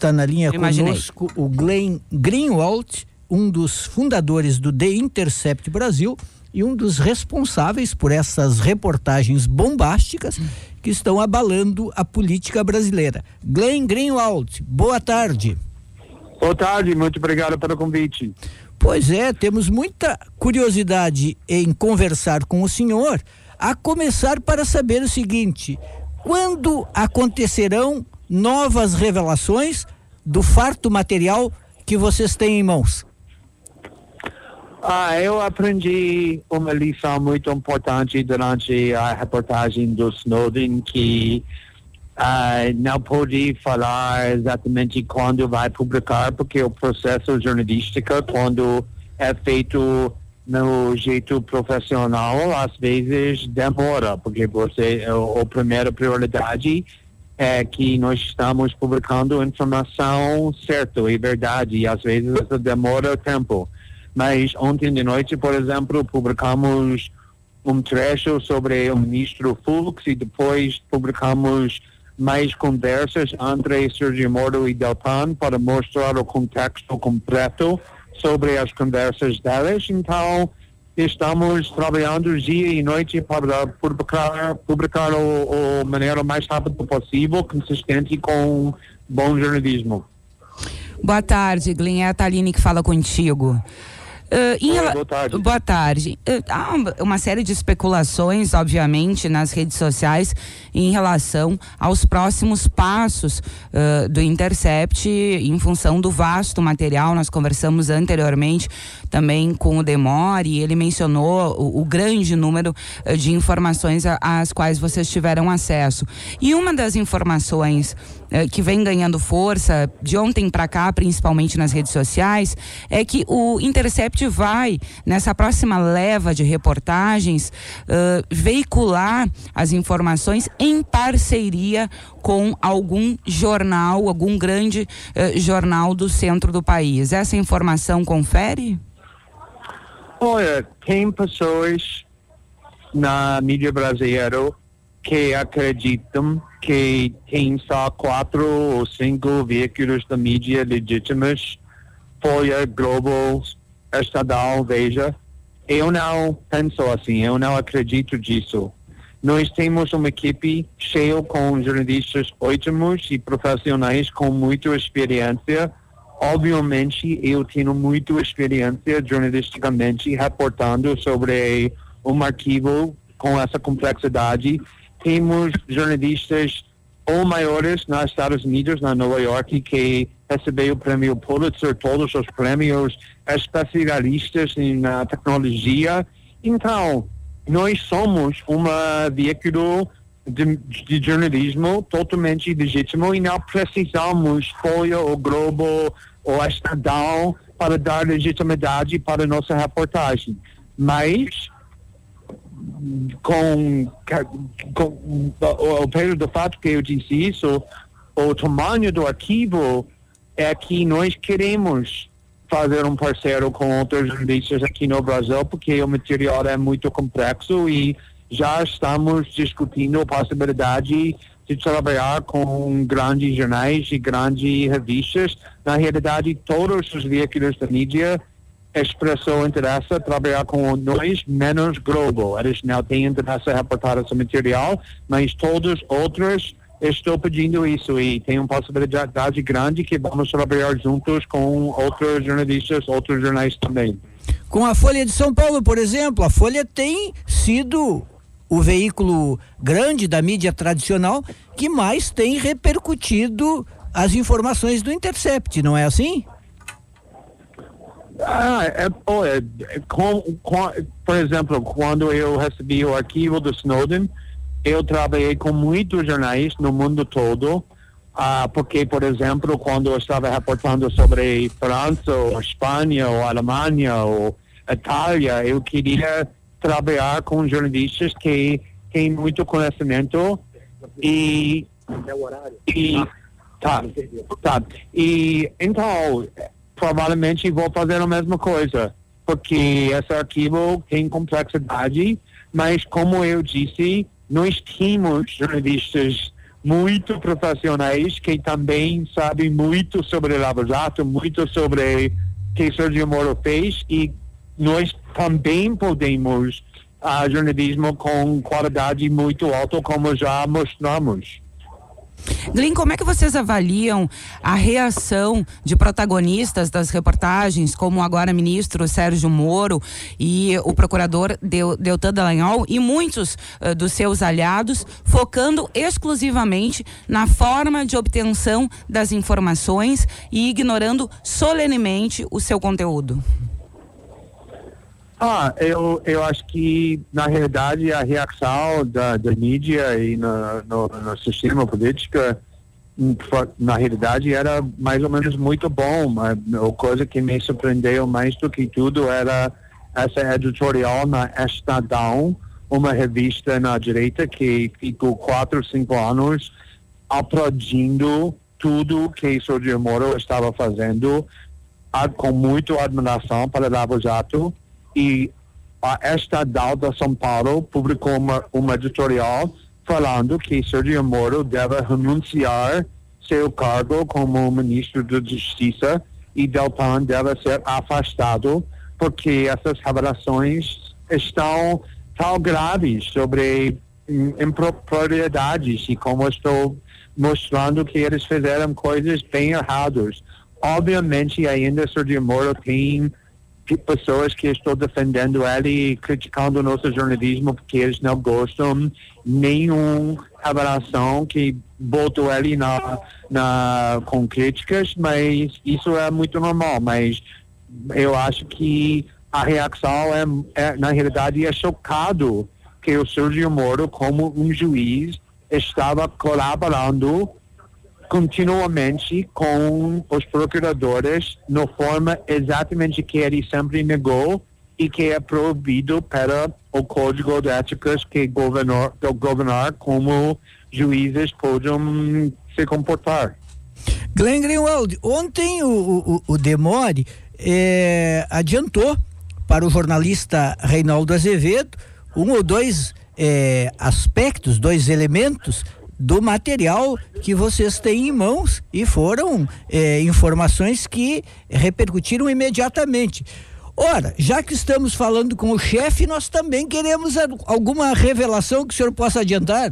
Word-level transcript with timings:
está 0.00 0.12
na 0.12 0.24
linha 0.24 0.50
Imaginei. 0.52 0.92
conosco 0.92 1.30
o 1.36 1.46
Glenn 1.46 1.98
Greenwald, 2.10 3.06
um 3.28 3.50
dos 3.50 3.84
fundadores 3.84 4.58
do 4.58 4.72
The 4.72 4.88
Intercept 4.88 5.68
Brasil 5.68 6.16
e 6.54 6.64
um 6.64 6.74
dos 6.74 6.98
responsáveis 6.98 7.92
por 7.92 8.10
essas 8.10 8.60
reportagens 8.60 9.46
bombásticas 9.46 10.40
que 10.82 10.88
estão 10.88 11.20
abalando 11.20 11.92
a 11.94 12.02
política 12.02 12.64
brasileira. 12.64 13.22
Glenn 13.44 13.86
Greenwald, 13.86 14.64
boa 14.66 14.98
tarde. 14.98 15.56
Boa 16.40 16.54
tarde, 16.54 16.94
muito 16.94 17.18
obrigado 17.18 17.58
pelo 17.58 17.76
convite. 17.76 18.32
Pois 18.78 19.10
é, 19.10 19.34
temos 19.34 19.68
muita 19.68 20.18
curiosidade 20.38 21.36
em 21.46 21.70
conversar 21.74 22.46
com 22.46 22.62
o 22.62 22.68
senhor, 22.68 23.20
a 23.58 23.74
começar 23.74 24.40
para 24.40 24.64
saber 24.64 25.02
o 25.02 25.08
seguinte: 25.08 25.78
quando 26.22 26.88
acontecerão 26.94 28.04
novas 28.30 28.94
revelações 28.94 29.84
do 30.24 30.40
farto 30.40 30.88
material 30.88 31.52
que 31.84 31.96
vocês 31.96 32.36
têm 32.36 32.60
em 32.60 32.62
mãos? 32.62 33.04
Ah, 34.82 35.20
eu 35.20 35.40
aprendi 35.40 36.40
uma 36.48 36.72
lição 36.72 37.20
muito 37.20 37.50
importante 37.50 38.22
durante 38.22 38.94
a 38.94 39.12
reportagem 39.12 39.92
do 39.92 40.08
Snowden 40.10 40.80
que 40.80 41.44
ah, 42.16 42.60
não 42.76 43.00
pude 43.00 43.54
falar 43.62 44.30
exatamente 44.30 45.02
quando 45.02 45.48
vai 45.48 45.68
publicar 45.68 46.32
porque 46.32 46.62
o 46.62 46.70
processo 46.70 47.38
jornalístico 47.40 48.22
quando 48.30 48.86
é 49.18 49.34
feito 49.34 50.14
no 50.46 50.96
jeito 50.96 51.42
profissional 51.42 52.56
às 52.56 52.74
vezes 52.78 53.46
demora 53.48 54.16
porque 54.16 54.46
você 54.46 55.04
a 55.06 55.44
primeira 55.44 55.92
prioridade 55.92 56.86
é 57.42 57.64
que 57.64 57.96
nós 57.98 58.20
estamos 58.20 58.74
publicando 58.74 59.42
informação 59.42 60.52
certa 60.66 61.10
e 61.10 61.16
verdade 61.16 61.76
e 61.76 61.86
às 61.86 62.02
vezes 62.02 62.34
isso 62.38 62.58
demora 62.58 63.16
tempo 63.16 63.68
mas 64.14 64.54
ontem 64.56 64.92
de 64.92 65.02
noite, 65.02 65.36
por 65.36 65.54
exemplo, 65.54 66.04
publicamos 66.04 67.10
um 67.64 67.80
trecho 67.80 68.40
sobre 68.40 68.90
o 68.90 68.96
ministro 68.96 69.56
Fux 69.64 70.02
e 70.06 70.14
depois 70.14 70.80
publicamos 70.90 71.80
mais 72.18 72.54
conversas 72.54 73.32
entre 73.32 73.88
Sergio 73.90 74.30
Moro 74.30 74.68
e 74.68 74.74
Delpan 74.74 75.34
para 75.34 75.58
mostrar 75.58 76.18
o 76.18 76.24
contexto 76.24 76.98
completo 76.98 77.80
sobre 78.14 78.58
as 78.58 78.72
conversas 78.72 79.38
delas. 79.40 79.86
Então, 79.88 80.50
estamos 81.04 81.70
trabalhando 81.70 82.40
dia 82.40 82.68
e 82.68 82.82
noite 82.82 83.20
para 83.20 83.66
publicar, 83.66 84.54
publicar 84.54 85.12
o, 85.12 85.82
o 85.82 85.84
maneira 85.86 86.22
mais 86.22 86.46
rápida 86.46 86.84
possível, 86.84 87.42
consistente 87.44 88.16
com 88.16 88.74
bom 89.08 89.38
jornalismo. 89.38 90.04
Boa 91.02 91.22
tarde, 91.22 91.72
Glenn. 91.74 92.02
É 92.02 92.08
a 92.08 92.14
Taline 92.14 92.52
que 92.52 92.60
fala 92.60 92.82
contigo. 92.82 93.62
Uh, 94.32 94.64
Oi, 94.64 94.92
boa 94.92 95.04
tarde. 95.04 95.38
Boa 95.38 95.60
tarde. 95.60 96.18
Uh, 96.20 96.44
há 96.48 97.02
uma 97.02 97.18
série 97.18 97.42
de 97.42 97.52
especulações, 97.52 98.54
obviamente, 98.54 99.28
nas 99.28 99.50
redes 99.50 99.76
sociais 99.76 100.36
em 100.72 100.92
relação 100.92 101.58
aos 101.80 102.04
próximos 102.04 102.68
passos 102.68 103.40
uh, 103.40 104.08
do 104.08 104.20
Intercept 104.20 105.08
em 105.08 105.58
função 105.58 106.00
do 106.00 106.12
vasto 106.12 106.62
material. 106.62 107.12
Nós 107.16 107.28
conversamos 107.28 107.90
anteriormente 107.90 108.68
também 109.10 109.54
com 109.54 109.78
o 109.78 109.82
Demore, 109.82 110.60
ele 110.60 110.76
mencionou 110.76 111.60
o, 111.60 111.80
o 111.80 111.84
grande 111.84 112.36
número 112.36 112.74
de 113.18 113.32
informações 113.32 114.04
às 114.20 114.52
quais 114.52 114.78
vocês 114.78 115.08
tiveram 115.10 115.50
acesso. 115.50 116.06
E 116.40 116.54
uma 116.54 116.72
das 116.72 116.96
informações 116.96 117.96
que 118.52 118.62
vem 118.62 118.84
ganhando 118.84 119.18
força 119.18 119.90
de 120.00 120.16
ontem 120.16 120.48
para 120.48 120.68
cá, 120.68 120.92
principalmente 120.92 121.58
nas 121.58 121.72
redes 121.72 121.90
sociais, 121.90 122.56
é 122.88 123.04
que 123.04 123.24
o 123.26 123.60
Intercept 123.60 124.26
vai, 124.28 124.78
nessa 125.04 125.34
próxima 125.34 125.78
leva 125.78 126.34
de 126.34 126.44
reportagens, 126.44 127.52
uh, 127.88 128.24
veicular 128.30 129.28
as 129.54 129.72
informações 129.72 130.48
em 130.58 130.82
parceria 130.82 131.88
com 132.22 132.54
algum 132.60 133.16
jornal, 133.26 134.08
algum 134.08 134.38
grande 134.38 134.82
uh, 134.82 135.38
jornal 135.38 135.94
do 135.94 136.08
centro 136.08 136.52
do 136.52 136.62
país. 136.62 137.12
Essa 137.12 137.36
informação 137.36 138.04
confere? 138.04 138.78
Olha, 140.22 140.62
tem 140.84 141.10
pessoas 141.10 142.04
na 142.92 143.40
mídia 143.40 143.72
brasileira 143.72 144.52
que 145.02 145.32
acreditam 145.32 146.42
que 146.60 147.14
tem 147.30 147.56
só 147.56 147.90
quatro 147.90 148.46
ou 148.46 148.84
cinco 148.84 149.42
veículos 149.46 150.04
da 150.06 150.18
mídia 150.18 150.62
legítimos, 150.62 151.58
Folha, 152.22 152.66
Globo, 152.66 153.42
Estadal, 153.94 154.62
Veja. 154.62 155.16
Eu 155.66 155.90
não 155.90 156.34
penso 156.50 156.82
assim, 156.82 157.24
eu 157.24 157.38
não 157.38 157.56
acredito 157.56 158.18
disso. 158.18 158.70
Nós 159.22 159.48
temos 159.50 159.90
uma 159.94 160.08
equipe 160.08 160.68
cheia 160.76 161.22
com 161.22 161.62
jornalistas 161.62 162.30
ótimos 162.38 163.06
e 163.10 163.18
profissionais 163.18 164.10
com 164.10 164.30
muita 164.30 164.76
experiência. 164.76 165.72
Obviamente, 166.20 167.18
eu 167.22 167.44
tenho 167.44 167.74
muita 167.74 168.12
experiência 168.20 169.02
jornalisticamente 169.04 170.14
reportando 170.14 171.00
sobre 171.00 171.72
um 172.04 172.22
arquivo 172.22 172.94
com 173.16 173.40
essa 173.40 173.58
complexidade 173.58 174.60
temos 175.02 175.52
jornalistas 175.68 176.64
ou 177.06 177.24
maiores 177.24 177.86
nos 177.86 178.04
Estados 178.04 178.44
Unidos, 178.44 178.80
na 178.80 178.94
Nova 178.94 179.20
York, 179.20 179.60
que 179.62 180.08
recebeu 180.30 180.74
o 180.74 180.76
prêmio 180.76 181.16
Pulitzer, 181.16 181.74
todos 181.74 182.14
os 182.14 182.26
prêmios, 182.36 182.96
especialistas 183.26 184.54
em 184.56 184.82
tecnologia. 185.08 186.06
Então, 186.42 187.08
nós 187.48 187.80
somos 187.82 188.42
uma 188.46 189.08
veículo 189.10 189.88
de, 190.26 190.56
de, 190.56 191.02
jornalismo 191.02 191.82
totalmente 191.82 192.52
legítimo 192.54 193.14
e 193.14 193.20
não 193.20 193.40
precisamos 193.40 194.48
Folha 194.60 194.98
ou 194.98 195.16
Globo 195.16 195.92
ou 196.22 196.44
Estadão 196.44 197.34
para 197.58 197.78
dar 197.78 198.06
legitimidade 198.06 198.98
para 198.98 199.26
nossa 199.26 199.56
reportagem. 199.56 200.36
Mas 200.76 201.50
com, 203.22 203.90
com 204.74 205.32
o, 205.40 205.88
peso 205.88 206.16
do 206.16 206.28
fato 206.28 206.58
que 206.60 206.68
eu 206.68 206.82
disse 206.82 207.28
isso, 207.28 207.62
o 208.14 208.34
tamanho 208.34 208.92
do 208.92 209.06
arquivo 209.06 209.86
é 210.36 210.54
que 210.54 210.84
nós 210.84 211.14
queremos 211.14 212.10
fazer 212.48 212.84
um 212.84 212.96
parceiro 212.96 213.50
com 213.50 213.78
outros 213.78 214.08
jornalistas 214.08 214.62
aqui 214.62 214.86
no 214.86 215.00
Brasil, 215.00 215.44
porque 215.44 215.80
o 215.82 215.88
material 215.88 216.44
é 216.46 216.56
muito 216.56 216.90
complexo 216.90 217.68
e 217.68 217.96
já 218.30 218.62
estamos 218.62 219.26
discutindo 219.34 220.00
a 220.00 220.06
possibilidade 220.06 221.16
de 221.46 221.56
trabalhar 221.56 222.22
com 222.22 222.84
grandes 222.86 223.36
jornais 223.36 223.88
e 223.90 223.98
grandes 223.98 224.70
revistas. 224.70 225.36
Na 225.64 225.76
realidade, 225.76 226.34
todos 226.34 226.94
os 226.94 227.04
veículos 227.04 227.58
da 227.58 227.66
mídia 227.66 228.20
expressou 228.72 229.44
interesse 229.44 229.88
trabalhar 230.00 230.44
com 230.44 230.76
nós, 230.76 231.24
menos 231.26 231.78
Globo. 231.78 232.38
Eles 232.38 232.62
não 232.62 232.82
têm 232.84 233.04
interesse 233.04 233.50
a 233.50 233.56
reportar 233.56 233.98
esse 233.98 234.14
material, 234.14 234.80
mas 235.08 235.34
todos 235.34 235.80
outros 235.88 236.54
estou 236.80 237.18
pedindo 237.18 237.66
isso 237.66 238.00
e 238.00 238.20
tem 238.20 238.38
uma 238.38 238.48
possibilidade 238.48 239.42
grande 239.42 239.84
que 239.84 239.98
vamos 239.98 240.30
trabalhar 240.30 240.78
juntos 240.78 241.26
com 241.26 241.68
outros 241.70 242.24
jornalistas, 242.24 242.88
outros 242.88 243.20
jornais 243.20 243.56
também. 243.56 244.00
Com 244.48 244.64
a 244.64 244.74
Folha 244.74 245.04
de 245.04 245.12
São 245.12 245.34
Paulo, 245.34 245.62
por 245.62 245.76
exemplo, 245.78 246.24
a 246.24 246.30
Folha 246.30 246.64
tem 246.64 247.12
sido 247.26 248.06
o 248.50 248.60
veículo 248.60 249.38
grande 249.62 250.08
da 250.08 250.20
mídia 250.20 250.52
tradicional 250.52 251.22
que 251.56 251.68
mais 251.68 252.10
tem 252.10 252.36
repercutido 252.36 253.64
as 253.94 254.14
informações 254.14 254.82
do 254.82 254.90
Intercept, 254.90 255.62
não 255.62 255.76
é 255.76 255.84
assim? 255.84 256.24
Ah, 258.20 258.64
é, 258.64 258.88
olha, 259.06 259.42
com, 259.88 260.20
com, 260.42 260.70
por 261.04 261.16
exemplo, 261.16 261.62
quando 261.62 262.12
eu 262.12 262.36
recebi 262.36 262.84
o 262.84 262.94
arquivo 262.94 263.40
do 263.40 263.50
Snowden, 263.50 264.10
eu 264.64 264.82
trabalhei 264.84 265.36
com 265.36 265.52
muitos 265.52 266.04
jornais 266.04 266.52
no 266.60 266.72
mundo 266.72 267.04
todo, 267.04 267.64
ah, 268.14 268.48
porque, 268.52 268.84
por 268.84 269.02
exemplo, 269.04 269.56
quando 269.56 269.90
eu 269.90 269.96
estava 269.96 270.28
reportando 270.28 270.90
sobre 270.90 271.48
França, 271.58 272.12
ou 272.12 272.40
Espanha, 272.40 273.08
ou 273.08 273.22
Alemanha, 273.22 274.04
ou 274.04 274.36
Itália, 274.70 275.44
eu 275.46 275.60
queria 275.62 276.28
trabalhar 276.60 277.22
com 277.22 277.48
jornalistas 277.48 278.12
que 278.14 278.60
têm 278.92 279.10
muito 279.10 279.44
conhecimento 279.44 280.38
e, 281.02 281.66
e 282.68 282.94
tá, 283.60 283.84
tá. 284.42 284.62
E 284.92 285.50
então 285.58 286.26
provavelmente 286.74 287.50
vou 287.50 287.70
fazer 287.70 288.00
a 288.00 288.06
mesma 288.06 288.38
coisa, 288.38 288.94
porque 289.26 289.90
esse 289.92 290.12
arquivo 290.12 290.82
tem 290.88 291.08
complexidade, 291.08 292.18
mas 292.52 292.84
como 292.84 293.24
eu 293.24 293.42
disse, 293.42 294.06
nós 294.28 294.60
temos 294.60 295.30
jornalistas 295.32 296.32
muito 296.62 297.18
profissionais 297.18 298.18
que 298.18 298.38
também 298.38 299.08
sabem 299.14 299.50
muito 299.50 300.04
sobre 300.04 300.36
Lava 300.36 300.66
Jato, 300.66 301.04
muito 301.04 301.48
sobre 301.48 302.08
o 302.50 302.54
que 302.54 302.72
Sergio 302.72 303.06
Moro 303.06 303.38
fez 303.42 303.84
e 303.88 304.12
nós 304.60 304.94
também 305.14 305.74
podemos 305.74 306.62
uh, 307.00 307.30
jornalismo 307.30 307.96
com 307.96 308.42
qualidade 308.42 309.08
muito 309.08 309.46
alta, 309.54 309.80
como 309.80 310.14
já 310.14 310.46
mostramos. 310.46 311.40
Glenn, 312.52 312.74
como 312.74 312.92
é 312.92 312.98
que 312.98 313.04
vocês 313.04 313.34
avaliam 313.34 314.06
a 314.42 314.54
reação 314.54 315.46
de 315.64 315.74
protagonistas 315.74 316.68
das 316.68 316.90
reportagens, 316.90 317.74
como 317.74 318.02
agora 318.02 318.34
ministro 318.34 318.86
Sérgio 318.86 319.30
Moro 319.30 319.80
e 320.18 320.58
o 320.62 320.74
procurador 320.74 321.38
Deltan 321.40 322.12
Dallagnol 322.12 322.66
e 322.68 322.78
muitos 322.78 323.38
uh, 323.62 323.74
dos 323.74 323.94
seus 323.94 324.20
aliados, 324.20 324.86
focando 325.02 325.70
exclusivamente 325.72 326.84
na 327.08 327.26
forma 327.26 327.86
de 327.86 327.96
obtenção 327.96 328.68
das 328.86 329.10
informações 329.10 330.06
e 330.30 330.50
ignorando 330.50 331.10
solenemente 331.24 332.26
o 332.30 332.38
seu 332.38 332.60
conteúdo? 332.60 333.24
Ah, 335.22 335.52
eu, 335.58 336.00
eu 336.06 336.24
acho 336.24 336.46
que, 336.46 336.98
na 337.12 337.26
realidade, 337.26 337.92
a 337.92 338.02
reação 338.02 338.86
da, 338.86 339.18
da 339.18 339.32
mídia 339.32 340.02
e 340.02 340.16
no, 340.16 340.62
no, 340.62 340.88
no 340.88 341.18
sistema 341.18 341.66
político, 341.66 342.16
hum, 342.98 343.14
na 343.58 343.76
realidade, 343.76 344.32
era 344.32 344.64
mais 344.78 345.04
ou 345.04 345.10
menos 345.10 345.36
muito 345.36 345.68
bom. 345.68 346.14
A 346.18 346.72
coisa 346.72 347.04
que 347.04 347.20
me 347.20 347.38
surpreendeu 347.38 348.06
mais 348.06 348.34
do 348.36 348.48
que 348.48 348.66
tudo 348.66 349.10
era 349.10 349.52
essa 349.94 350.34
editorial 350.34 351.06
na 351.06 351.30
Estadão, 351.44 352.34
uma 352.70 352.94
revista 352.94 353.60
na 353.60 353.76
direita 353.76 354.26
que 354.26 354.72
ficou 354.80 355.14
quatro, 355.14 355.62
cinco 355.62 355.98
anos 355.98 356.50
aplaudindo 357.10 358.34
tudo 358.58 359.10
que 359.10 359.38
Sergio 359.44 359.78
Moro 359.78 360.16
estava 360.16 360.50
fazendo, 360.50 361.26
com 362.16 362.32
muita 362.32 362.80
admiração 362.82 363.46
para 363.48 363.68
Lava 363.68 364.00
Jato 364.00 364.54
e 364.94 365.30
a 365.82 366.14
Estadal 366.14 366.76
de 366.76 366.94
São 366.96 367.14
Paulo 367.14 367.62
publicou 367.62 368.12
uma, 368.52 368.74
editorial 368.74 369.52
falando 369.84 370.38
que 370.38 370.62
Sergio 370.62 371.02
Moro 371.02 371.42
deve 371.42 371.80
renunciar 371.80 372.84
seu 373.26 373.50
cargo 373.50 374.04
como 374.04 374.50
ministro 374.50 375.02
da 375.02 375.18
Justiça 375.18 376.02
e 376.34 376.46
Deltan 376.46 377.02
deve 377.02 377.34
ser 377.40 377.62
afastado 377.64 378.64
porque 378.98 379.48
essas 379.48 379.80
revelações 379.80 380.94
estão 381.10 381.82
tão 382.16 382.38
graves 382.38 383.04
sobre 383.04 383.78
impropriedades 384.38 385.86
e 385.88 385.96
como 385.96 386.28
estou 386.28 386.76
mostrando 387.16 387.84
que 387.84 387.98
eles 387.98 388.24
fizeram 388.24 388.74
coisas 388.74 389.22
bem 389.22 389.52
erradas. 389.52 390.22
Obviamente 390.60 391.46
ainda 391.46 391.88
Sergio 391.88 392.20
Moro 392.20 392.54
tem 392.54 393.10
pessoas 393.76 394.34
que 394.34 394.48
estão 394.48 394.74
defendendo 394.74 395.46
ele 395.46 395.92
e 395.92 395.96
criticando 395.96 396.60
o 396.60 396.62
nosso 396.62 396.92
jornalismo 396.92 397.54
porque 397.54 397.78
eles 397.78 398.00
não 398.00 398.16
gostam 398.16 398.90
nenhuma 399.24 400.24
revelação 400.42 401.26
que 401.26 401.56
botou 401.78 402.32
ele 402.32 402.56
na, 402.56 402.98
na, 403.30 404.02
com 404.04 404.26
críticas, 404.26 404.94
mas 404.96 405.52
isso 405.64 405.96
é 405.96 406.10
muito 406.10 406.38
normal, 406.40 406.80
mas 406.80 407.22
eu 407.94 408.14
acho 408.14 408.44
que 408.46 409.06
a 409.32 409.44
reação 409.44 410.14
é, 410.14 410.24
é 410.54 410.76
na 410.76 410.90
realidade 410.90 411.46
é 411.46 411.52
chocado 411.52 412.48
que 412.82 412.96
o 412.96 413.06
Sérgio 413.06 413.50
Moro 413.50 413.88
como 413.88 414.32
um 414.36 414.52
juiz 414.52 415.20
estava 415.50 416.08
colaborando 416.08 417.28
continuamente 418.10 419.30
com 419.32 420.04
os 420.10 420.24
procuradores 420.24 421.38
na 421.48 421.64
forma 421.68 422.18
exatamente 422.26 423.04
que 423.04 423.18
ele 423.18 423.46
sempre 423.48 423.84
negou 423.84 424.44
e 424.76 424.90
que 424.90 425.10
é 425.10 425.20
proibido 425.20 426.02
para 426.02 426.52
o 426.72 426.82
Código 426.82 427.40
de 427.40 427.48
Éticas 427.48 428.04
que 428.04 428.26
governar, 428.26 428.92
governar 429.14 429.72
como 429.74 430.36
juízes 430.72 431.30
podem 431.32 432.32
se 432.56 432.66
comportar. 432.66 433.36
Glenn 434.16 434.42
Greenwald, 434.42 434.98
ontem 435.04 435.62
o, 435.62 435.68
o, 435.68 436.22
o 436.26 436.36
Demore 436.36 437.06
eh, 437.38 438.26
adiantou 438.28 438.96
para 439.46 439.64
o 439.64 439.70
jornalista 439.70 440.56
Reinaldo 440.58 441.14
Azevedo 441.14 441.78
um 442.16 442.32
ou 442.32 442.42
dois 442.42 442.92
eh, 443.16 443.70
aspectos, 443.78 444.58
dois 444.58 444.88
elementos 444.88 445.64
do 446.00 446.22
material 446.22 446.96
que 447.20 447.34
vocês 447.34 447.78
têm 447.78 448.08
em 448.08 448.12
mãos 448.12 448.62
e 448.72 448.86
foram 448.86 449.46
é, 449.68 450.00
informações 450.00 450.86
que 450.86 451.22
repercutiram 451.48 452.28
imediatamente. 452.30 453.22
Ora, 453.76 454.14
já 454.18 454.42
que 454.42 454.54
estamos 454.54 454.94
falando 454.94 455.36
com 455.36 455.52
o 455.52 455.58
chefe, 455.58 456.06
nós 456.06 456.30
também 456.30 456.66
queremos 456.66 457.16
alguma 457.46 457.94
revelação 457.94 458.66
que 458.66 458.72
o 458.72 458.76
senhor 458.76 458.92
possa 458.92 459.20
adiantar. 459.20 459.70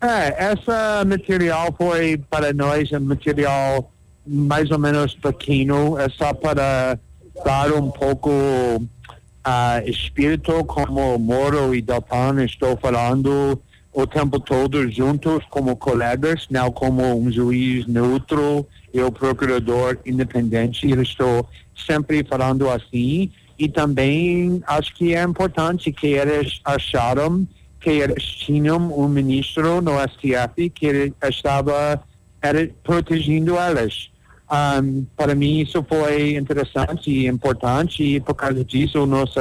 É, 0.00 0.52
essa 0.52 1.04
material 1.04 1.74
foi 1.76 2.16
para 2.30 2.52
nós 2.52 2.92
um 2.92 3.00
material 3.00 3.90
mais 4.24 4.70
ou 4.70 4.78
menos 4.78 5.14
pequeno, 5.14 5.98
é 5.98 6.08
só 6.08 6.32
para 6.32 6.96
dar 7.44 7.72
um 7.72 7.90
pouco 7.90 8.30
uh, 8.30 9.88
espírito 9.88 10.64
como 10.64 11.18
Moro 11.18 11.74
e 11.74 11.82
Delpan 11.82 12.44
estou 12.44 12.76
falando 12.76 13.60
o 14.00 14.06
tempo 14.06 14.38
todo 14.38 14.88
juntos 14.88 15.44
como 15.50 15.74
colegas, 15.74 16.46
não 16.48 16.70
como 16.70 17.02
um 17.20 17.32
juiz 17.32 17.84
neutro 17.88 18.64
e 18.94 19.00
o 19.00 19.10
procurador 19.10 19.98
independente. 20.06 20.88
Eu 20.88 21.02
estou 21.02 21.48
sempre 21.74 22.22
falando 22.22 22.70
assim 22.70 23.32
e 23.58 23.68
também 23.68 24.62
acho 24.68 24.94
que 24.94 25.16
é 25.16 25.22
importante 25.24 25.90
que 25.90 26.06
eles 26.06 26.60
acharam 26.64 27.44
que 27.80 27.90
eles 27.90 28.22
tinham 28.22 28.78
um 28.96 29.08
ministro 29.08 29.80
no 29.82 29.94
STF 29.98 30.70
que 30.70 31.12
estava 31.28 32.00
era, 32.40 32.70
protegendo 32.84 33.56
eles. 33.58 34.10
Um, 34.48 35.06
para 35.16 35.34
mim 35.34 35.58
isso 35.58 35.84
foi 35.88 36.36
interessante 36.36 37.10
e 37.10 37.26
importante 37.26 38.04
e 38.04 38.20
por 38.20 38.34
causa 38.36 38.64
disso 38.64 39.02
o 39.02 39.06
nosso 39.06 39.40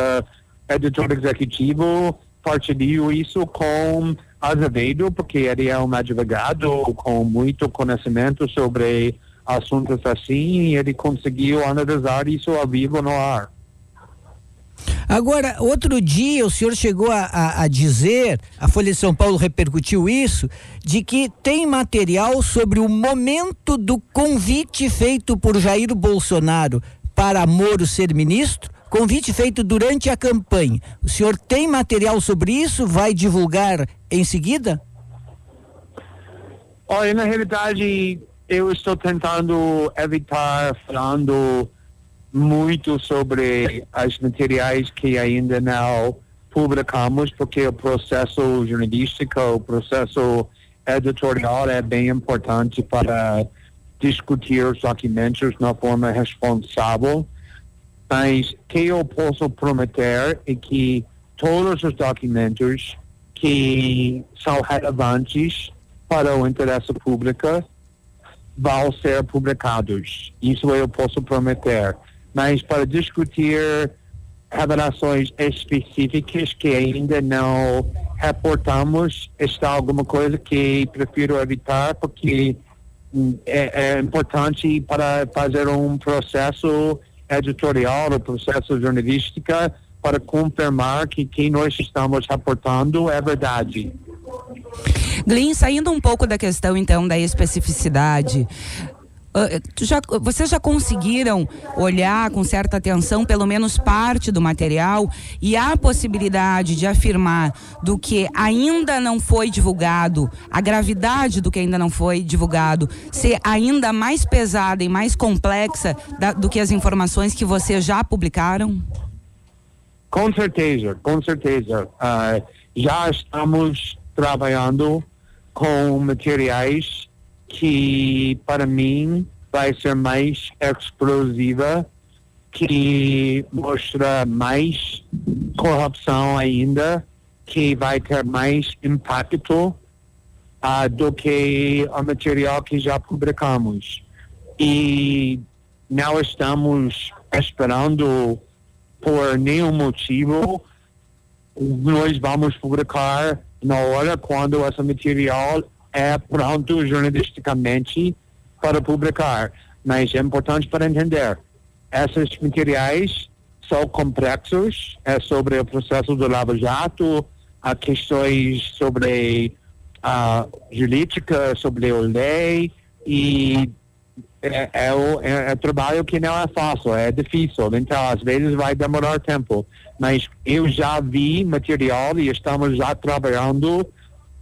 editor 0.68 1.12
executivo 1.12 2.18
partilhou 2.48 3.12
isso 3.12 3.46
com 3.46 4.16
Azevedo, 4.40 5.12
porque 5.12 5.40
ele 5.40 5.68
é 5.68 5.78
um 5.78 5.94
advogado 5.94 6.70
com 6.96 7.26
muito 7.26 7.68
conhecimento 7.68 8.50
sobre 8.50 9.20
assuntos 9.46 10.00
assim 10.06 10.62
e 10.62 10.76
ele 10.78 10.94
conseguiu 10.94 11.66
analisar 11.66 12.28
isso 12.28 12.52
ao 12.52 12.66
vivo 12.66 13.02
no 13.02 13.12
ar. 13.12 13.52
Agora, 15.10 15.58
outro 15.60 16.00
dia 16.02 16.46
o 16.46 16.50
senhor 16.50 16.76
chegou 16.76 17.12
a, 17.12 17.26
a, 17.26 17.64
a, 17.64 17.68
dizer, 17.68 18.40
a 18.60 18.68
Folha 18.68 18.92
de 18.92 18.98
São 18.98 19.14
Paulo 19.14 19.36
repercutiu 19.36 20.08
isso, 20.08 20.50
de 20.86 21.04
que 21.04 21.30
tem 21.42 21.66
material 21.66 22.42
sobre 22.42 22.80
o 22.80 22.88
momento 22.88 23.78
do 23.78 24.00
convite 24.14 24.90
feito 24.90 25.36
por 25.38 25.58
Jair 25.58 25.94
Bolsonaro 25.96 26.82
para 27.16 27.46
Moro 27.48 27.88
ser 27.88 28.14
ministro 28.14 28.77
Convite 28.90 29.34
feito 29.34 29.64
durante 29.64 30.10
a 30.10 30.16
campanha. 30.16 30.80
O 31.04 31.10
senhor 31.10 31.38
tem 31.38 31.68
material 31.68 32.20
sobre 32.22 32.54
isso? 32.54 32.88
Vai 32.88 33.14
divulgar 33.14 33.88
em 34.10 34.24
seguida? 34.24 34.82
Olha, 36.88 37.14
na 37.14 37.26
realidade, 37.26 38.20
eu 38.48 38.72
estou 38.72 38.96
tentando 38.96 39.92
evitar 39.98 40.74
falando 40.86 41.70
muito 42.32 42.98
sobre 43.00 43.86
os 44.06 44.20
materiais 44.20 44.90
que 44.90 45.18
ainda 45.18 45.60
não 45.60 46.18
publicamos, 46.50 47.30
porque 47.32 47.68
o 47.68 47.74
processo 47.74 48.66
jornalístico, 48.66 49.40
o 49.40 49.60
processo 49.60 50.48
editorial 50.88 51.70
é 51.70 51.82
bem 51.82 52.08
importante 52.08 52.82
para 52.82 53.46
discutir 54.00 54.66
os 54.66 54.80
documentos 54.80 55.54
uma 55.60 55.74
forma 55.74 56.10
responsável 56.12 57.28
mas 58.10 58.56
que 58.68 58.86
eu 58.86 59.04
posso 59.04 59.50
prometer 59.50 60.40
é 60.46 60.56
que 60.56 61.06
todos 61.36 61.84
os 61.84 61.94
documentos 61.94 62.98
que 63.36 64.24
são 64.42 64.62
relevantes 64.62 65.72
para 66.08 66.36
o 66.36 66.48
interesse 66.48 66.92
público 66.94 67.64
vão 68.58 68.92
ser 68.92 69.24
publicados. 69.24 70.34
Isso 70.42 70.74
eu 70.74 70.88
posso 70.88 71.22
prometer. 71.22 71.96
Mas 72.34 72.62
para 72.62 72.86
discutir 72.86 73.92
revelações 74.52 75.32
específicas 75.38 76.54
que 76.54 76.70
ainda 76.70 77.22
não 77.22 77.92
reportamos, 78.16 79.30
está 79.38 79.70
alguma 79.70 80.04
coisa 80.04 80.38
que 80.38 80.88
prefiro 80.88 81.40
evitar 81.40 81.94
porque 81.96 82.56
é, 83.46 83.96
é 83.96 84.00
importante 84.00 84.82
para 84.82 85.28
fazer 85.34 85.68
um 85.68 85.98
processo 85.98 87.00
editorial, 87.30 88.12
o 88.14 88.20
processo 88.20 88.80
jornalístico 88.80 89.52
para 90.02 90.20
confirmar 90.20 91.08
que 91.08 91.26
quem 91.26 91.50
nós 91.50 91.76
estamos 91.80 92.26
reportando 92.30 93.10
é 93.10 93.22
verdade. 93.22 93.92
Glenn, 95.26 95.54
saindo 95.54 95.92
um 95.92 96.00
pouco 96.00 96.26
da 96.26 96.38
questão 96.38 96.78
então 96.78 97.08
da 97.08 97.18
especificidade, 97.18 98.48
já, 99.82 100.02
vocês 100.22 100.50
já 100.50 100.60
conseguiram 100.60 101.48
olhar 101.76 102.30
com 102.32 102.44
certa 102.44 102.78
atenção 102.78 103.26
pelo 103.26 103.46
menos 103.46 103.78
parte 103.78 104.32
do 104.32 104.42
material 104.42 105.10
e 105.42 105.56
há 105.56 105.76
possibilidade 105.78 106.76
de 106.76 106.88
afirmar 106.88 107.54
do 107.84 107.98
que 107.98 108.28
ainda 108.36 109.00
não 109.00 109.20
foi 109.20 109.50
divulgado, 109.50 110.30
a 110.50 110.62
gravidade 110.62 111.42
do 111.42 111.52
que 111.52 111.60
ainda 111.60 111.78
não 111.78 111.90
foi 111.90 112.22
divulgado, 112.22 112.90
ser 113.12 113.40
ainda 113.44 113.94
mais 113.94 114.26
pesada 114.26 114.84
e 114.84 114.90
mais 114.90 115.16
complexa 115.16 115.96
da, 116.20 116.34
do 116.34 116.50
que 116.50 116.60
as 116.60 116.72
informações 116.72 117.34
que 117.34 117.46
vocês 117.46 117.84
já 117.84 118.04
publicaram? 118.04 118.82
Com 120.10 120.34
certeza, 120.34 120.98
com 121.04 121.22
certeza. 121.22 121.86
Uh, 121.86 122.42
já 122.76 123.10
estamos 123.10 123.98
trabalhando 124.16 125.04
com 125.54 126.00
materiais 126.00 127.07
que, 127.58 128.40
para 128.46 128.68
mim, 128.68 129.28
vai 129.52 129.74
ser 129.74 129.96
mais 129.96 130.52
explosiva, 130.62 131.90
que 132.52 133.44
mostra 133.52 134.26
mais 134.28 135.04
corrupção 135.58 136.38
ainda, 136.38 137.04
que 137.48 137.76
vai 137.76 138.00
ter 138.00 138.24
mais 138.24 138.74
impacto 138.84 139.70
uh, 139.70 140.90
do 140.92 141.12
que 141.12 141.90
o 141.92 142.04
material 142.04 142.62
que 142.62 142.80
já 142.80 143.00
publicamos. 143.00 144.04
E 144.60 145.40
não 145.90 146.22
estamos 146.22 147.12
esperando 147.34 148.40
por 149.02 149.36
nenhum 149.40 149.72
motivo, 149.72 150.64
nós 151.60 152.20
vamos 152.20 152.56
publicar 152.58 153.40
na 153.64 153.78
hora 153.78 154.16
quando 154.16 154.64
esse 154.64 154.84
material 154.84 155.64
é 155.94 156.18
pronto 156.18 156.86
jornalisticamente 156.86 158.16
para 158.62 158.82
publicar. 158.82 159.52
Mas 159.84 160.14
é 160.14 160.20
importante 160.20 160.68
para 160.68 160.86
entender, 160.86 161.40
esses 161.92 162.38
materiais 162.42 163.30
são 163.68 163.88
complexos, 163.88 164.98
é 165.04 165.20
sobre 165.20 165.60
o 165.60 165.66
processo 165.66 166.16
do 166.16 166.28
Lava 166.28 166.58
Jato, 166.58 167.26
há 167.62 167.76
questões 167.76 168.64
sobre 168.78 169.56
a 170.02 170.46
jurídica, 170.72 171.56
sobre 171.56 171.90
a 171.90 171.96
lei 171.96 172.72
e 173.06 173.70
é, 174.42 174.48
é, 174.48 174.70
é, 174.74 175.52
é, 175.52 175.56
trabalho 175.56 176.06
que 176.06 176.20
não 176.20 176.38
é 176.38 176.48
fácil, 176.48 176.94
é 176.96 177.12
difícil, 177.12 177.70
então 177.74 178.10
às 178.10 178.22
vezes 178.22 178.54
vai 178.54 178.76
demorar 178.76 179.20
tempo. 179.20 179.66
Mas 180.00 180.30
eu 180.46 180.70
já 180.70 181.00
vi 181.02 181.44
material 181.44 182.18
e 182.20 182.30
estamos 182.30 182.78
já 182.78 182.94
trabalhando 182.94 183.88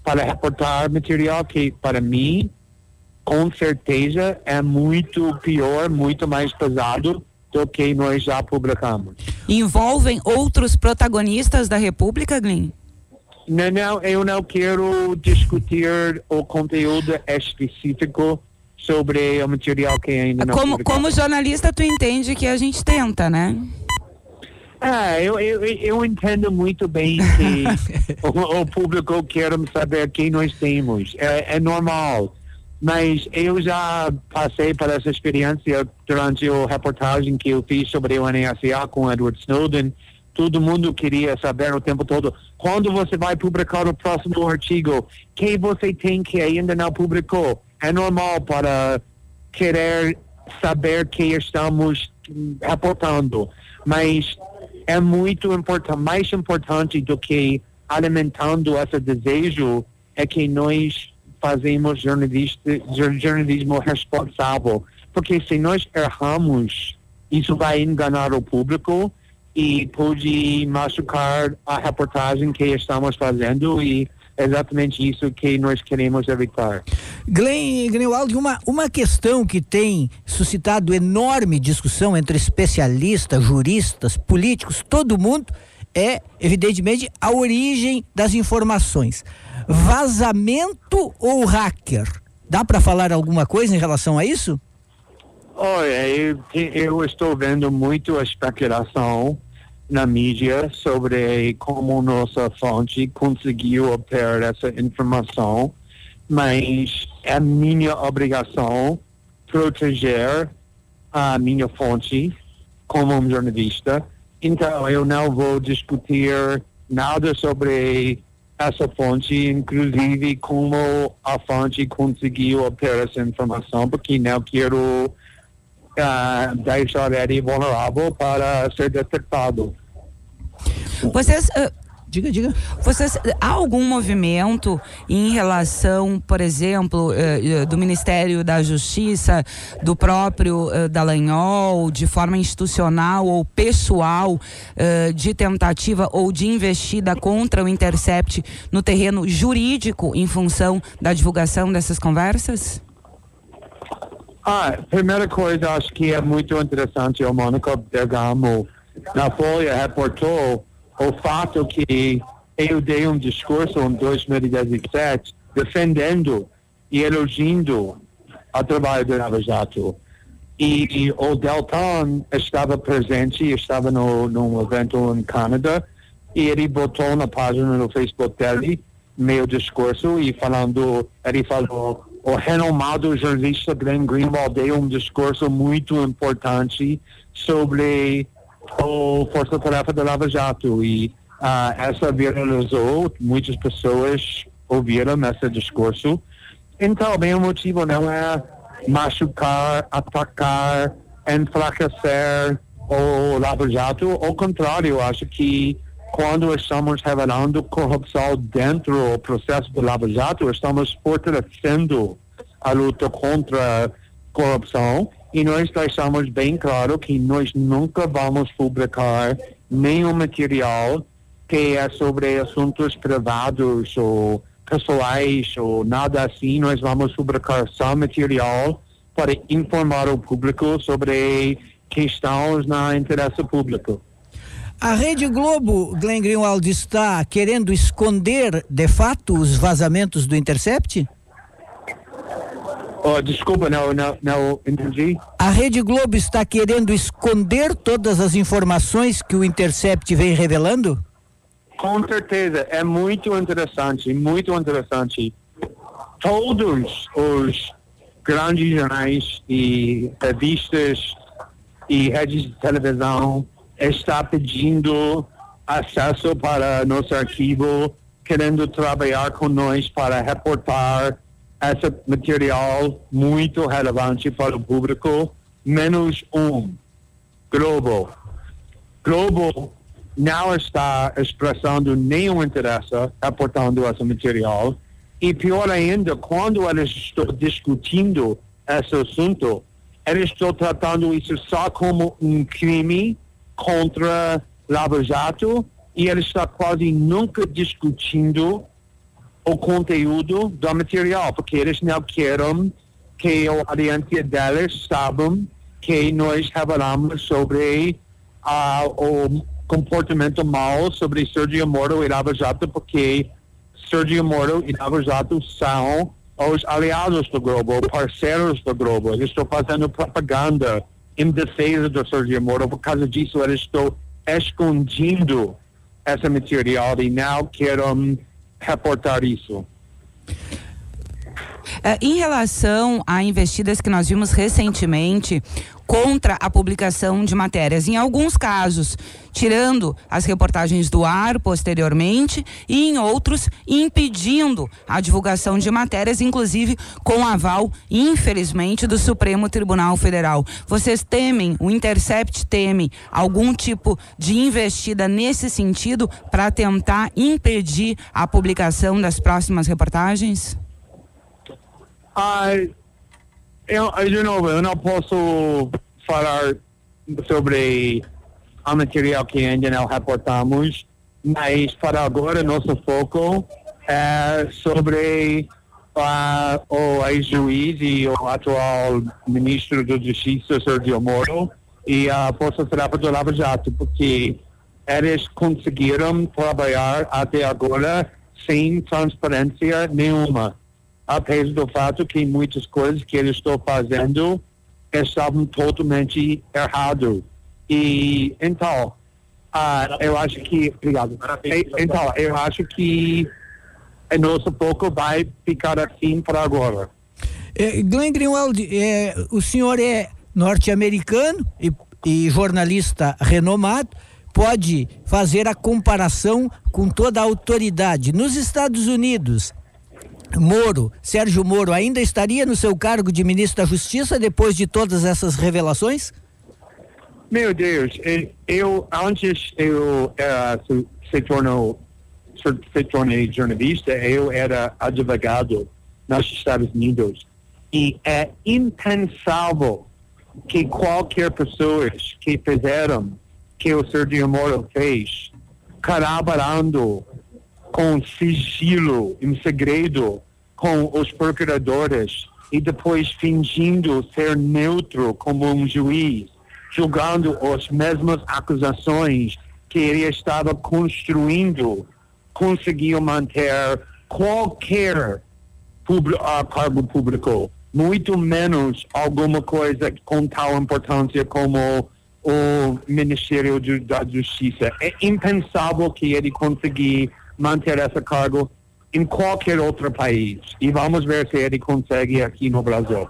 para 0.05 0.23
reportar 0.23 0.89
material 0.89 1.43
que, 1.43 1.71
para 1.81 1.99
mim, 1.99 2.49
com 3.23 3.51
certeza 3.51 4.39
é 4.45 4.61
muito 4.61 5.35
pior, 5.41 5.89
muito 5.89 6.27
mais 6.27 6.53
pesado 6.53 7.25
do 7.51 7.65
que 7.65 7.95
nós 7.95 8.23
já 8.23 8.43
publicamos. 8.43 9.15
Envolvem 9.49 10.21
outros 10.23 10.75
protagonistas 10.75 11.67
da 11.67 11.77
República, 11.77 12.39
Glenn? 12.39 12.69
Não, 13.47 13.71
não, 13.71 14.01
eu 14.03 14.23
não 14.23 14.43
quero 14.43 15.15
discutir 15.15 16.23
o 16.29 16.45
conteúdo 16.45 17.19
específico 17.27 18.39
sobre 18.77 19.41
o 19.41 19.47
material 19.47 19.99
que 19.99 20.11
ainda 20.11 20.45
não 20.45 20.55
como, 20.55 20.83
como 20.83 21.09
jornalista, 21.09 21.73
tu 21.73 21.81
entende 21.81 22.35
que 22.35 22.45
a 22.45 22.57
gente 22.57 22.83
tenta, 22.83 23.29
né? 23.29 23.55
Ah, 24.87 25.19
eu, 25.19 25.39
eu, 25.39 25.65
eu 25.65 26.05
entendo 26.05 26.51
muito 26.51 26.87
bem 26.87 27.17
que 27.17 27.63
o, 28.21 28.61
o, 28.61 28.65
público 28.67 29.23
quer 29.23 29.51
saber 29.73 30.11
quem 30.11 30.29
nós 30.29 30.53
temos. 30.53 31.15
É, 31.17 31.55
é, 31.55 31.59
normal. 31.59 32.35
Mas 32.79 33.27
eu 33.33 33.59
já 33.59 34.13
passei 34.31 34.75
por 34.75 34.87
essa 34.91 35.09
experiência 35.09 35.87
durante 36.05 36.47
a 36.47 36.67
reportagem 36.67 37.35
que 37.35 37.49
eu 37.49 37.63
fiz 37.67 37.89
sobre 37.89 38.19
o 38.19 38.29
NSA 38.29 38.87
com 38.87 39.11
Edward 39.11 39.39
Snowden. 39.39 39.91
Todo 40.35 40.61
mundo 40.61 40.93
queria 40.93 41.35
saber 41.37 41.73
o 41.73 41.81
tempo 41.81 42.05
todo 42.05 42.31
quando 42.55 42.91
você 42.91 43.17
vai 43.17 43.35
publicar 43.35 43.87
o 43.87 43.93
próximo 43.93 44.47
artigo, 44.47 45.07
que 45.33 45.57
você 45.57 45.93
tem 45.95 46.21
que 46.21 46.39
ainda 46.41 46.75
não 46.75 46.91
publicou 46.91 47.63
é 47.81 47.91
normal 47.91 48.39
para 48.41 49.01
querer 49.51 50.15
saber 50.61 51.07
que 51.07 51.23
estamos 51.33 52.11
reportando, 52.61 53.49
mas 53.83 54.37
é 54.87 54.99
muito 54.99 55.51
importante, 55.53 55.99
mais 55.99 56.31
importante 56.31 57.01
do 57.01 57.17
que 57.17 57.61
alimentando 57.87 58.77
esse 58.77 58.99
desejo 58.99 59.85
é 60.15 60.25
que 60.25 60.47
nós 60.47 61.13
fazemos 61.41 62.01
jornalismo 62.01 63.79
responsável, 63.79 64.83
porque 65.13 65.39
se 65.41 65.57
nós 65.59 65.87
erramos, 65.95 66.97
isso 67.29 67.55
vai 67.55 67.81
enganar 67.81 68.33
o 68.33 68.41
público 68.41 69.11
e 69.55 69.87
pode 69.87 70.65
machucar 70.67 71.55
a 71.65 71.77
reportagem 71.77 72.51
que 72.51 72.65
estamos 72.65 73.15
fazendo 73.15 73.81
e 73.81 74.09
exatamente 74.37 75.07
isso 75.07 75.31
que 75.31 75.57
nós 75.57 75.81
queremos 75.81 76.27
evitar. 76.27 76.83
Glenn 77.27 77.89
Greenwald, 77.89 78.35
uma, 78.35 78.59
uma 78.65 78.89
questão 78.89 79.45
que 79.45 79.61
tem 79.61 80.09
suscitado 80.25 80.93
enorme 80.93 81.59
discussão 81.59 82.15
entre 82.15 82.37
especialistas, 82.37 83.43
juristas, 83.43 84.17
políticos, 84.17 84.83
todo 84.87 85.17
mundo, 85.17 85.53
é, 85.93 86.21
evidentemente, 86.39 87.09
a 87.21 87.31
origem 87.31 88.03
das 88.13 88.33
informações. 88.33 89.23
Vazamento 89.67 91.13
ou 91.19 91.45
hacker? 91.45 92.07
Dá 92.49 92.63
para 92.63 92.81
falar 92.81 93.11
alguma 93.11 93.45
coisa 93.45 93.75
em 93.75 93.79
relação 93.79 94.17
a 94.17 94.25
isso? 94.25 94.59
Olha, 95.55 96.07
eu, 96.09 96.43
eu 96.53 97.05
estou 97.05 97.35
vendo 97.35 97.71
muito 97.71 98.19
a 98.19 98.23
especulação 98.23 99.37
na 99.89 100.05
mídia 100.05 100.69
sobre 100.73 101.53
como 101.55 102.01
nossa 102.01 102.49
fonte 102.49 103.07
conseguiu 103.07 103.91
obter 103.91 104.41
essa 104.41 104.69
informação, 104.79 105.71
mas 106.27 107.07
é 107.23 107.39
minha 107.39 107.95
obrigação 107.95 108.99
proteger 109.47 110.49
a 111.11 111.37
minha 111.37 111.67
fonte 111.67 112.35
como 112.87 113.13
um 113.13 113.29
jornalista. 113.29 114.03
Então, 114.41 114.89
eu 114.89 115.05
não 115.05 115.31
vou 115.31 115.59
discutir 115.59 116.61
nada 116.89 117.33
sobre 117.35 118.19
essa 118.57 118.87
fonte, 118.87 119.47
inclusive 119.47 120.35
como 120.37 120.75
a 121.23 121.39
fonte 121.39 121.85
conseguiu 121.85 122.63
obter 122.63 123.07
essa 123.07 123.21
informação, 123.21 123.89
porque 123.89 124.17
não 124.17 124.41
quero 124.41 125.13
uh, 125.99 126.55
deixar 126.55 127.11
ele 127.13 127.41
vulnerável 127.41 128.11
para 128.13 128.69
ser 128.75 128.89
detectado. 128.89 129.75
Vocês. 131.11 131.47
Uh, 131.49 131.71
diga, 132.07 132.31
diga. 132.31 132.53
Vocês, 132.81 133.17
há 133.41 133.49
algum 133.49 133.83
movimento 133.83 134.79
em 135.09 135.31
relação, 135.31 136.21
por 136.25 136.39
exemplo, 136.39 137.11
uh, 137.11 137.65
do 137.65 137.77
Ministério 137.77 138.43
da 138.43 138.63
Justiça, 138.63 139.43
do 139.83 139.95
próprio 139.95 140.67
uh, 140.67 140.87
Dallagnol, 140.89 141.91
de 141.91 142.07
forma 142.07 142.37
institucional 142.37 143.27
ou 143.27 143.43
pessoal, 143.43 144.39
de 145.13 145.33
tentativa 145.33 146.09
ou 146.11 146.31
de 146.31 146.47
investida 146.47 147.15
contra 147.15 147.63
o 147.63 147.67
Intercept 147.67 148.43
no 148.71 148.81
terreno 148.81 149.27
jurídico 149.27 150.15
em 150.15 150.27
função 150.27 150.81
da 151.01 151.13
divulgação 151.13 151.71
dessas 151.71 151.99
conversas? 151.99 152.81
Ah, 154.47 154.77
primeira 154.91 155.27
coisa, 155.27 155.71
acho 155.71 155.91
que 155.91 156.13
é 156.13 156.21
muito 156.21 156.55
interessante, 156.55 157.25
o 157.25 157.33
Mônica 157.33 157.75
Bergamo 157.75 158.67
na 159.15 159.31
Folha 159.31 159.75
reportou 159.75 160.63
o 160.99 161.13
fato 161.13 161.65
que 161.65 162.21
eu 162.55 162.79
dei 162.79 163.07
um 163.07 163.17
discurso 163.17 163.79
em 163.79 163.93
2017 163.93 165.33
defendendo 165.55 166.47
e 166.91 167.01
elogiando 167.01 167.99
o 168.53 168.63
trabalho 168.63 169.03
do 169.03 169.17
Lava 169.17 169.41
Jato. 169.41 169.95
E, 170.59 171.05
e, 171.05 171.11
o 171.11 171.35
Delton 171.35 172.23
estava 172.31 172.77
presente, 172.77 173.51
estava 173.51 173.89
no, 173.89 174.29
num 174.29 174.61
evento 174.61 175.15
em 175.17 175.23
Canadá, 175.23 175.81
e 176.35 176.47
ele 176.47 176.67
botou 176.67 177.15
na 177.15 177.27
página 177.27 177.77
no 177.77 177.89
Facebook 177.89 178.37
dele 178.37 178.79
meu 179.17 179.47
discurso 179.47 180.19
e 180.19 180.33
falando, 180.33 181.09
ele 181.25 181.43
falou 181.43 182.05
o 182.25 182.35
renomado 182.35 183.15
jornalista 183.15 183.75
Glenn 183.75 184.03
Greenwald 184.03 184.55
deu 184.55 184.79
um 184.79 184.87
discurso 184.87 185.47
muito 185.47 186.01
importante 186.01 186.99
sobre 187.31 188.27
o 188.81 189.29
Força 189.31 189.59
Tarefa 189.59 189.93
da 189.93 190.01
Lava 190.01 190.27
Jato 190.27 190.83
e 190.83 191.13
uh, 191.39 191.79
essa 191.79 192.11
viralizou, 192.11 193.13
muitas 193.21 193.55
pessoas 193.57 194.43
ouviram 194.67 195.13
esse 195.29 195.47
discurso. 195.51 196.19
Então, 196.79 197.15
bem, 197.15 197.35
o 197.35 197.39
motivo 197.39 197.85
não 197.85 198.09
é 198.09 198.41
machucar, 198.87 199.87
atacar, 199.91 200.95
enfraquecer 201.27 202.59
o 202.89 203.37
Lava 203.37 203.69
Jato, 203.69 204.09
ao 204.13 204.33
contrário, 204.33 204.99
acho 204.99 205.27
que 205.27 205.77
quando 206.15 206.55
estamos 206.55 207.01
revelando 207.01 207.61
corrupção 207.61 208.37
dentro 208.37 209.11
do 209.11 209.19
processo 209.19 209.69
do 209.73 209.81
Lava 209.81 210.09
Jato, 210.09 210.49
estamos 210.49 210.97
fortalecendo 211.03 212.17
a 212.61 212.71
luta 212.71 213.09
contra 213.09 213.83
a 213.83 213.91
corrupção 214.31 215.09
e 215.33 215.43
nós 215.43 215.69
deixamos 215.69 216.29
bem 216.29 216.55
claro 216.55 216.97
que 216.97 217.19
nós 217.19 217.51
nunca 217.53 218.07
vamos 218.07 218.49
publicar 218.53 219.37
nenhum 219.69 220.13
material 220.13 221.05
que 221.49 221.75
é 221.75 221.89
sobre 221.89 222.39
assuntos 222.39 222.95
privados 222.95 223.97
ou 223.97 224.41
pessoais 224.65 225.53
ou 225.57 225.83
nada 225.83 226.23
assim. 226.23 226.61
Nós 226.61 226.79
vamos 226.79 227.13
publicar 227.13 227.67
só 227.67 227.93
material 227.93 228.81
para 229.13 229.35
informar 229.49 230.07
o 230.07 230.17
público 230.17 230.81
sobre 230.81 231.59
questões 231.89 232.65
na 232.65 232.95
interesse 232.95 233.43
público. 233.43 234.01
A 234.79 234.93
Rede 234.93 235.27
Globo, 235.27 235.95
Glenn 235.95 236.21
Greenwald, 236.21 236.69
está 236.69 237.23
querendo 237.25 237.73
esconder 237.73 238.65
de 238.69 238.87
fato 238.87 239.33
os 239.33 239.55
vazamentos 239.57 240.27
do 240.27 240.35
Intercept? 240.35 241.07
Oh, 243.03 243.21
desculpa, 243.21 243.69
não, 243.69 243.93
não, 243.93 244.17
não 244.21 244.59
entendi. 244.65 245.17
A 245.39 245.49
Rede 245.49 245.81
Globo 245.81 246.15
está 246.15 246.43
querendo 246.43 246.91
esconder 246.91 247.75
todas 247.75 248.19
as 248.19 248.35
informações 248.35 249.21
que 249.21 249.35
o 249.35 249.43
Intercept 249.43 250.13
vem 250.15 250.33
revelando? 250.33 251.03
Com 251.77 252.03
certeza, 252.07 252.67
é 252.69 252.83
muito 252.83 253.35
interessante, 253.37 254.13
muito 254.13 254.53
interessante. 254.53 255.33
Todos 256.19 257.07
os 257.15 257.71
grandes 258.23 258.75
jornais 258.75 259.43
e 259.47 260.11
revistas 260.21 261.15
e 261.87 262.09
redes 262.09 262.43
de 262.43 262.55
televisão 262.59 263.45
está 263.77 264.23
pedindo 264.23 265.25
acesso 265.65 266.35
para 266.35 266.85
nosso 266.85 267.13
arquivo, 267.13 267.93
querendo 268.23 268.67
trabalhar 268.67 269.31
com 269.31 269.47
nós 269.47 269.89
para 269.89 270.21
reportar 270.21 271.17
esse 271.61 271.93
material 272.07 272.99
muito 273.11 273.65
relevante 273.65 274.29
para 274.29 274.55
o 274.55 274.59
público, 274.59 275.33
menos 275.65 276.23
um, 276.33 276.73
Globo. 277.51 278.09
Globo 279.03 279.73
não 280.17 280.55
está 280.55 281.13
expressando 281.17 281.95
nenhum 281.95 282.43
interesse 282.43 282.91
reportando 283.21 283.85
esse 283.87 284.03
material 284.03 284.75
e 285.21 285.33
pior 285.33 285.69
ainda, 285.69 286.15
quando 286.15 286.69
eles 286.69 286.89
estão 286.89 287.25
discutindo 287.25 288.37
esse 288.67 288.95
assunto, 288.95 289.63
eles 290.05 290.25
estão 290.25 290.53
tratando 290.53 291.13
isso 291.13 291.37
só 291.49 291.69
como 291.69 292.15
um 292.21 292.43
crime 292.43 293.17
contra 293.55 294.41
Lava 294.67 295.03
Jato 295.03 295.65
e 295.95 296.09
ele 296.09 296.21
está 296.21 296.45
quase 296.45 296.91
nunca 296.91 297.47
discutindo 297.47 298.63
o 299.45 299.57
conteúdo 299.57 300.49
do 300.49 300.75
material, 300.75 301.31
porque 301.33 301.55
eles 301.55 301.81
não 301.81 302.01
querem 302.01 302.73
que 303.17 303.47
a 303.47 303.63
audiência 303.67 304.23
deles 304.23 304.85
saibam 304.89 305.47
que 305.79 306.11
nós 306.11 306.49
revelamos 306.53 307.21
sobre 307.21 307.99
uh, 308.43 308.89
o 308.97 309.45
comportamento 309.67 310.43
mau 310.43 310.91
sobre 310.91 311.25
Sergio 311.25 311.67
Moro 311.67 312.03
e 312.03 312.07
Lava 312.07 312.33
Jato, 312.33 312.67
porque 312.67 313.29
Sergio 313.89 314.23
Moro 314.23 314.63
e 314.67 314.73
Lava 314.73 315.01
Jato 315.01 315.41
são 315.43 316.13
os 316.37 316.65
aliados 316.65 317.29
do 317.29 317.39
Globo, 317.39 317.81
parceiros 317.89 318.61
do 318.63 318.75
Globo. 318.75 319.13
Eles 319.13 319.29
estão 319.29 319.45
fazendo 319.45 319.87
propaganda 319.87 320.83
em 321.17 321.31
defesa 321.31 321.89
do 321.89 322.07
Sergio 322.07 322.41
Moro. 322.41 322.67
Por 322.67 322.79
causa 322.79 323.07
disso, 323.07 323.43
eles 323.43 323.61
estão 323.61 323.95
escondendo 324.27 325.55
esse 326.05 326.29
material 326.29 327.01
e 327.01 327.09
não 327.09 327.45
querem 327.45 328.19
reportar 328.59 329.23
isso. 329.23 329.65
Uh, 331.77 331.97
em 332.01 332.17
relação 332.17 333.03
a 333.05 333.23
investidas 333.23 333.81
que 333.81 333.89
nós 333.89 334.09
vimos 334.09 334.31
recentemente, 334.31 335.41
contra 335.87 336.37
a 336.39 336.49
publicação 336.49 337.23
de 337.23 337.35
matérias. 337.35 337.87
Em 337.87 337.95
alguns 337.95 338.35
casos, 338.37 338.97
tirando 339.31 339.95
as 340.09 340.25
reportagens 340.25 340.89
do 340.89 341.03
ar 341.03 341.39
posteriormente 341.39 342.45
e 342.67 342.89
em 342.89 342.97
outros 342.97 343.49
impedindo 343.67 344.69
a 344.87 345.01
divulgação 345.01 345.57
de 345.59 345.69
matérias, 345.69 346.21
inclusive 346.21 346.77
com 347.03 347.25
aval, 347.25 347.71
infelizmente, 347.89 348.87
do 348.87 348.97
Supremo 348.97 349.49
Tribunal 349.49 349.97
Federal. 349.97 350.45
Vocês 350.67 351.03
temem, 351.03 351.55
o 351.59 351.69
Intercept 351.69 352.45
teme 352.45 352.91
algum 353.11 353.53
tipo 353.53 353.97
de 354.17 354.37
investida 354.37 355.07
nesse 355.07 355.49
sentido 355.49 356.09
para 356.31 356.49
tentar 356.49 357.11
impedir 357.15 357.97
a 358.13 358.25
publicação 358.25 358.99
das 358.99 359.19
próximas 359.19 359.67
reportagens? 359.67 360.57
Uh, 362.15 362.73
eu, 363.67 363.91
de 364.09 364.23
novo, 364.23 364.49
eu 364.49 364.61
não 364.61 364.75
posso 364.75 365.69
falar 366.07 366.55
sobre 367.27 368.03
o 368.65 368.75
material 368.75 369.25
que 369.25 369.45
ainda 369.45 369.69
não 369.69 369.85
reportamos, 369.85 370.85
mas 371.23 371.73
para 371.73 372.03
agora 372.03 372.43
nosso 372.43 372.75
foco 372.85 373.47
é 373.87 374.47
sobre 374.51 375.47
uh, 375.95 376.75
o 376.75 377.07
ex-juiz 377.07 377.77
e 377.79 378.07
o 378.07 378.27
atual 378.27 379.01
ministro 379.27 379.85
da 379.85 379.97
Justiça, 379.97 380.59
Sergio 380.59 380.99
Moro, 380.99 381.51
e 381.87 382.09
a 382.09 382.33
Força 382.33 382.65
Tarefa 382.65 382.97
do 382.97 383.11
Lava 383.11 383.33
Jato, 383.33 383.71
porque 383.71 384.35
eles 384.87 385.27
conseguiram 385.29 386.25
trabalhar 386.25 387.07
até 387.11 387.43
agora 387.43 388.11
sem 388.45 388.81
transparência 388.81 389.87
nenhuma 389.87 390.55
apesar 391.07 391.53
do 391.53 391.67
fato 391.67 392.05
que 392.05 392.25
muitas 392.25 392.65
coisas 392.65 393.03
que 393.03 393.17
eles 393.17 393.37
estão 393.37 393.61
fazendo 393.65 394.41
estavam 394.91 395.45
totalmente 395.45 396.43
errado. 396.53 397.23
E 397.69 398.35
então, 398.39 398.93
uh, 399.53 399.97
eu 399.99 400.17
acho 400.17 400.39
que, 400.41 400.73
obrigado. 400.75 401.17
Então, 401.77 402.13
eu 402.15 402.35
acho 402.35 402.63
que 402.65 403.27
o 404.13 404.17
nosso 404.17 404.51
foco 404.57 404.89
vai 404.89 405.27
ficar 405.45 405.79
assim 405.79 406.21
para 406.21 406.41
agora. 406.41 406.89
É, 407.53 407.81
Glenn 407.81 408.11
Greenwald, 408.11 408.61
é, 408.75 409.15
o 409.31 409.41
senhor 409.41 409.79
é 409.79 410.09
norte-americano 410.33 411.45
e, 411.59 411.71
e 412.05 412.29
jornalista 412.29 413.15
renomado, 413.19 413.89
pode 414.33 414.87
fazer 415.05 415.47
a 415.47 415.55
comparação 415.55 416.51
com 416.71 416.89
toda 416.89 417.21
a 417.21 417.23
autoridade. 417.23 418.11
Nos 418.11 418.35
Estados 418.35 418.87
Unidos, 418.87 419.53
Moro, 420.35 420.91
Sérgio 421.01 421.43
Moro, 421.43 421.71
ainda 421.71 422.01
estaria 422.01 422.45
no 422.45 422.55
seu 422.55 422.75
cargo 422.75 423.11
de 423.11 423.23
ministro 423.23 423.63
da 423.63 423.69
Justiça 423.69 424.19
depois 424.19 424.55
de 424.55 424.67
todas 424.67 425.05
essas 425.05 425.35
revelações? 425.35 426.13
Meu 427.29 427.53
Deus, 427.53 427.99
eu 428.47 428.87
antes 428.91 429.53
eu 429.57 430.05
uh, 430.05 430.87
se 431.09 431.21
tornou 431.21 431.79
se 432.73 432.83
tornei 432.83 433.31
jornalista, 433.31 433.91
eu 433.91 434.31
era 434.31 434.73
advogado 434.79 435.67
nos 436.07 436.31
Estados 436.31 436.69
Unidos 436.73 437.25
e 437.73 437.99
é 438.03 438.29
impensável 438.45 439.85
que 440.47 440.65
qualquer 440.65 441.31
pessoa 441.31 441.89
que 441.89 442.37
fizeram 442.37 443.17
que 443.57 443.73
o 443.73 443.85
Sérgio 443.89 444.27
Moro 444.27 444.69
fez, 444.71 445.31
colaborando 445.83 447.03
com 447.75 448.01
sigilo, 448.01 449.17
em 449.21 449.37
segredo, 449.41 450.21
com 450.55 450.89
os 450.97 451.11
procuradores 451.11 452.25
e 452.49 452.61
depois 452.61 453.11
fingindo 453.11 454.01
ser 454.15 454.37
neutro 454.37 455.13
como 455.13 455.45
um 455.53 455.67
juiz, 455.67 456.29
julgando 456.71 457.37
as 457.53 457.67
mesmas 457.67 458.21
acusações 458.27 459.37
que 459.67 459.77
ele 459.77 460.07
estava 460.07 460.55
construindo, 460.55 461.85
conseguiu 462.33 463.01
manter 463.01 463.81
qualquer 464.07 465.21
uh, 465.89 466.45
cargo 466.45 466.81
público, 466.81 467.51
muito 467.73 468.17
menos 468.17 468.85
alguma 468.93 469.41
coisa 469.41 469.93
com 470.05 470.25
tal 470.27 470.55
importância 470.55 471.25
como 471.25 471.89
o 472.23 472.79
Ministério 472.87 473.59
da 473.81 474.05
Justiça. 474.05 474.71
É 474.81 474.93
impensável 475.01 475.91
que 475.91 476.13
ele 476.13 476.31
conseguisse 476.31 477.11
manter 477.37 477.77
esse 477.79 478.01
cargo 478.01 478.49
em 478.93 479.05
qualquer 479.05 479.59
outro 479.59 479.91
país. 479.91 480.39
E 480.59 480.71
vamos 480.71 481.03
ver 481.03 481.27
se 481.29 481.37
ele 481.37 481.59
consegue 481.59 482.21
aqui 482.21 482.49
no 482.49 482.63
Brasil. 482.63 483.09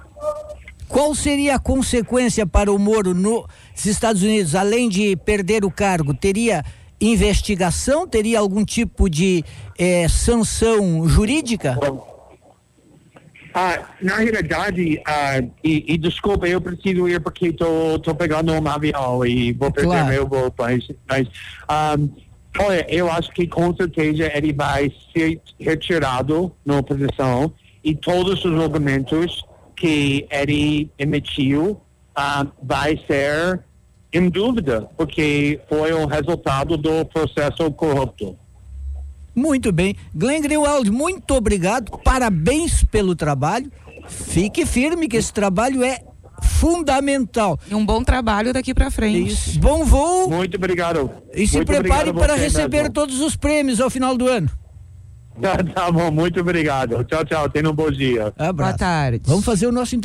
Qual 0.88 1.14
seria 1.16 1.56
a 1.56 1.60
consequência 1.60 2.46
para 2.46 2.72
o 2.72 2.78
Moro 2.80 3.14
nos 3.14 3.46
Estados 3.86 4.22
Unidos, 4.22 4.56
além 4.56 4.88
de 4.88 5.16
perder 5.16 5.66
o 5.66 5.72
cargo? 5.72 6.14
Teria 6.14 6.64
investigação? 7.02 8.08
Teria 8.08 8.40
algum 8.40 8.64
tipo 8.64 9.10
de 9.10 9.44
eh, 9.78 10.08
sanção 10.08 11.08
jurídica? 11.08 11.78
Ah, 13.58 13.80
na 14.02 14.18
realidade, 14.18 15.02
ah, 15.08 15.42
e, 15.64 15.94
e, 15.94 15.98
desculpa, 15.98 16.46
eu 16.46 16.60
preciso 16.60 17.08
ir 17.08 17.22
porque 17.22 17.48
estou 17.48 18.14
pegando 18.14 18.52
um 18.52 18.68
avião 18.68 19.26
e 19.26 19.54
vou 19.54 19.72
perder 19.72 19.92
claro. 19.92 20.08
meu 20.10 20.28
voo. 20.28 20.54
Mas, 20.58 20.86
mas 21.08 21.28
um, 21.98 22.10
Olha, 22.60 22.86
eu 22.90 23.12
acho 23.12 23.32
que 23.32 23.48
com 23.48 23.76
certeza 23.76 24.32
ele 24.34 24.54
vai 24.54 24.92
ser 25.14 25.42
retirado 25.60 26.52
na 26.66 26.80
oposição 26.80 27.52
e 27.84 27.94
todos 27.94 28.44
os 28.46 28.60
argumentos 28.60 29.46
que 29.76 30.26
ele 30.32 30.90
emitiu 30.98 31.72
uh, 32.18 32.48
vai 32.64 33.00
ser 33.06 33.64
em 34.12 34.30
dúvida, 34.30 34.90
porque 34.96 35.60
foi 35.68 35.92
o 35.92 36.06
resultado 36.06 36.78
do 36.78 37.06
processo 37.06 37.70
corrupto. 37.72 38.38
Muito 39.36 39.74
bem. 39.74 39.96
Glenn 40.14 40.42
Greenwald, 40.42 40.90
muito 40.90 41.34
obrigado. 41.34 41.98
Parabéns 42.00 42.86
pelo 42.86 43.16
trabalho. 43.16 43.70
Fique 44.08 44.66
firme 44.66 45.10
que 45.10 45.18
esse 45.18 45.34
trabalho 45.34 45.84
é 45.84 46.00
fundamental. 46.42 47.60
E 47.70 47.76
um 47.76 47.86
bom 47.86 48.04
trabalho 48.04 48.54
daqui 48.54 48.74
para 48.74 48.92
frente. 48.92 49.32
Isso. 49.32 49.60
Bom 49.60 49.84
voo. 49.84 50.30
Muito 50.30 50.58
obrigado. 50.58 51.12
E 51.34 51.48
se 51.48 51.58
muito 51.58 51.68
prepare 51.68 52.14
para 52.14 52.36
receber 52.36 52.84
mesmo. 52.84 52.94
todos 52.94 53.22
os 53.22 53.36
prêmios 53.36 53.80
ao 53.80 53.90
final 53.90 54.18
do 54.18 54.28
ano. 54.28 54.50
Tá, 55.42 55.58
tá 55.64 55.92
bom, 55.92 56.12
muito 56.12 56.40
obrigado. 56.40 57.04
Tchau, 57.04 57.26
tchau. 57.26 57.50
Tenha 57.50 57.70
um 57.70 57.74
bom 57.74 57.92
dia. 57.92 58.34
Abraço. 58.38 58.54
Boa 58.54 58.74
tarde. 58.74 59.22
Vamos 59.26 59.46
fazer 59.46 59.68
o 59.68 59.72
nosso 59.72 59.96
intervalo. 59.96 60.04